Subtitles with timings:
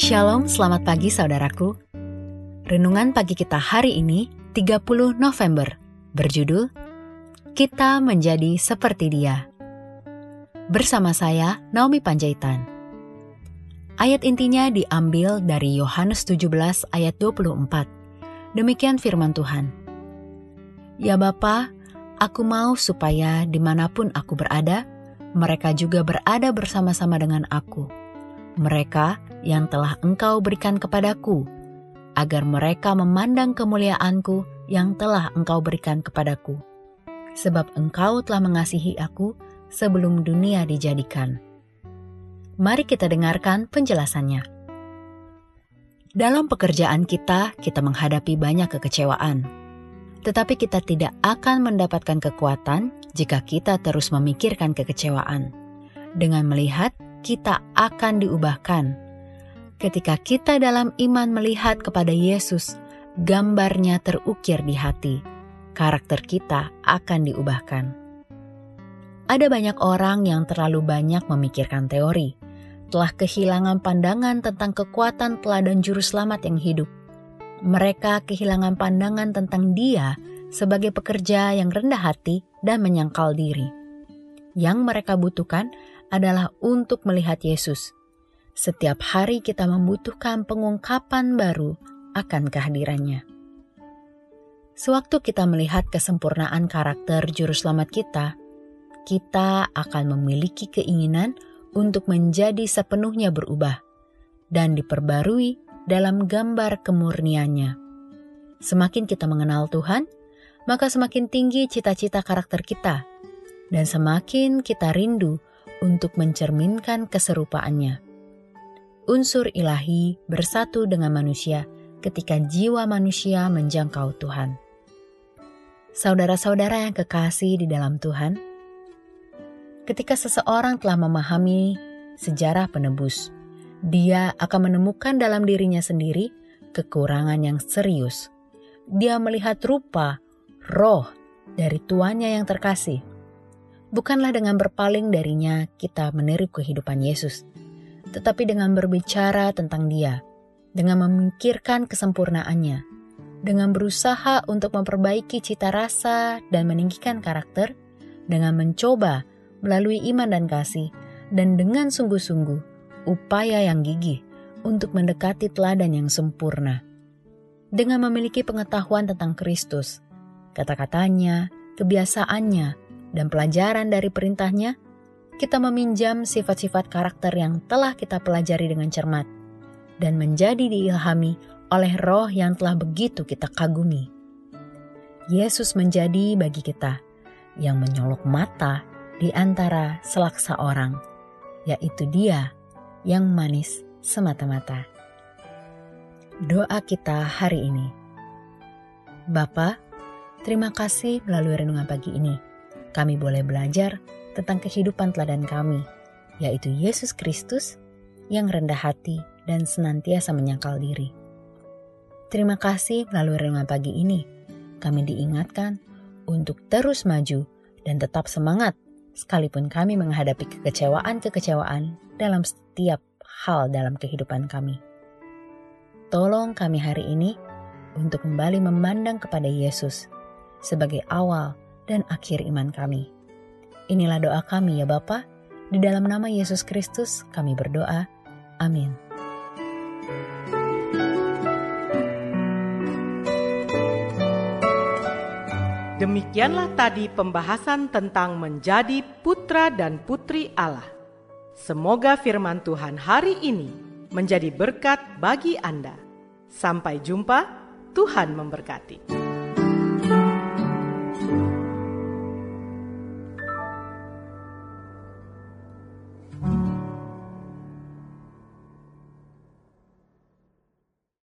[0.00, 1.76] Shalom, selamat pagi saudaraku.
[2.64, 4.80] Renungan pagi kita hari ini, 30
[5.20, 5.76] November,
[6.16, 6.72] berjudul
[7.52, 9.44] Kita Menjadi Seperti Dia.
[10.72, 12.64] Bersama saya, Naomi Panjaitan.
[14.00, 16.48] Ayat intinya diambil dari Yohanes 17
[16.96, 18.56] ayat 24.
[18.56, 19.68] Demikian firman Tuhan.
[20.96, 21.76] Ya Bapa,
[22.16, 24.88] aku mau supaya di mana pun aku berada,
[25.36, 27.84] mereka juga berada bersama-sama dengan aku.
[28.56, 31.44] Mereka yang telah Engkau berikan kepadaku,
[32.16, 36.58] agar mereka memandang kemuliaanku yang telah Engkau berikan kepadaku.
[37.34, 39.32] Sebab Engkau telah mengasihi aku
[39.70, 41.38] sebelum dunia dijadikan.
[42.60, 44.44] Mari kita dengarkan penjelasannya.
[46.10, 49.46] Dalam pekerjaan kita, kita menghadapi banyak kekecewaan.
[50.20, 55.54] Tetapi kita tidak akan mendapatkan kekuatan jika kita terus memikirkan kekecewaan.
[56.18, 59.09] Dengan melihat, kita akan diubahkan
[59.80, 62.76] ketika kita dalam iman melihat kepada Yesus,
[63.24, 65.24] gambarnya terukir di hati,
[65.72, 67.84] karakter kita akan diubahkan.
[69.26, 72.36] Ada banyak orang yang terlalu banyak memikirkan teori,
[72.92, 76.90] telah kehilangan pandangan tentang kekuatan teladan juru selamat yang hidup.
[77.64, 80.18] Mereka kehilangan pandangan tentang dia
[80.52, 83.70] sebagai pekerja yang rendah hati dan menyangkal diri.
[84.58, 85.70] Yang mereka butuhkan
[86.10, 87.94] adalah untuk melihat Yesus,
[88.54, 91.78] setiap hari kita membutuhkan pengungkapan baru
[92.18, 93.22] akan kehadirannya.
[94.74, 98.26] Sewaktu kita melihat kesempurnaan karakter juru selamat kita,
[99.04, 101.36] kita akan memiliki keinginan
[101.76, 103.84] untuk menjadi sepenuhnya berubah
[104.50, 107.76] dan diperbarui dalam gambar kemurniannya.
[108.60, 110.08] Semakin kita mengenal Tuhan,
[110.66, 113.06] maka semakin tinggi cita-cita karakter kita,
[113.70, 115.40] dan semakin kita rindu
[115.80, 118.09] untuk mencerminkan keserupaannya
[119.10, 121.66] unsur ilahi bersatu dengan manusia
[121.98, 124.54] ketika jiwa manusia menjangkau Tuhan.
[125.90, 128.38] Saudara-saudara yang kekasih di dalam Tuhan,
[129.82, 131.74] ketika seseorang telah memahami
[132.22, 133.34] sejarah penebus,
[133.82, 136.30] dia akan menemukan dalam dirinya sendiri
[136.70, 138.30] kekurangan yang serius.
[138.86, 140.22] Dia melihat rupa,
[140.70, 141.10] roh
[141.58, 143.02] dari tuannya yang terkasih.
[143.90, 147.42] Bukanlah dengan berpaling darinya kita meniru kehidupan Yesus,
[148.10, 150.22] tetapi dengan berbicara tentang Dia,
[150.74, 152.82] dengan memikirkan kesempurnaannya,
[153.40, 157.74] dengan berusaha untuk memperbaiki cita rasa dan meninggikan karakter,
[158.30, 159.26] dengan mencoba
[159.64, 160.92] melalui iman dan kasih,
[161.32, 162.60] dan dengan sungguh-sungguh
[163.08, 164.20] upaya yang gigih
[164.62, 166.84] untuk mendekati teladan yang sempurna.
[167.70, 170.02] Dengan memiliki pengetahuan tentang Kristus,
[170.58, 171.48] kata-katanya,
[171.78, 172.68] kebiasaannya,
[173.14, 174.74] dan pelajaran dari perintahnya,
[175.40, 179.24] kita meminjam sifat-sifat karakter yang telah kita pelajari dengan cermat
[179.96, 181.40] dan menjadi diilhami
[181.72, 184.12] oleh roh yang telah begitu kita kagumi.
[185.32, 187.00] Yesus menjadi bagi kita
[187.56, 188.84] yang menyolok mata
[189.16, 191.00] di antara selaksa orang,
[191.64, 192.52] yaitu dia
[193.08, 194.84] yang manis semata-mata.
[196.36, 197.88] Doa kita hari ini.
[199.24, 199.80] Bapa,
[200.44, 202.36] terima kasih melalui renungan pagi ini.
[202.92, 205.82] Kami boleh belajar tentang kehidupan teladan kami,
[206.38, 207.76] yaitu Yesus Kristus
[208.30, 211.10] yang rendah hati dan senantiasa menyangkal diri.
[212.30, 214.22] Terima kasih melalui renungan pagi ini,
[214.78, 215.82] kami diingatkan
[216.30, 217.42] untuk terus maju
[217.82, 218.78] dan tetap semangat
[219.18, 224.78] sekalipun kami menghadapi kekecewaan-kekecewaan dalam setiap hal dalam kehidupan kami.
[226.14, 227.34] Tolong kami hari ini
[227.98, 230.06] untuk kembali memandang kepada Yesus
[230.62, 231.58] sebagai awal
[231.90, 233.10] dan akhir iman kami.
[233.90, 235.26] Inilah doa kami ya Bapa.
[235.66, 238.06] Di dalam nama Yesus Kristus kami berdoa.
[238.62, 238.94] Amin.
[246.00, 250.86] Demikianlah tadi pembahasan tentang menjadi putra dan putri Allah.
[251.52, 253.68] Semoga firman Tuhan hari ini
[254.08, 255.92] menjadi berkat bagi Anda.
[256.48, 257.44] Sampai jumpa,
[257.92, 259.19] Tuhan memberkati.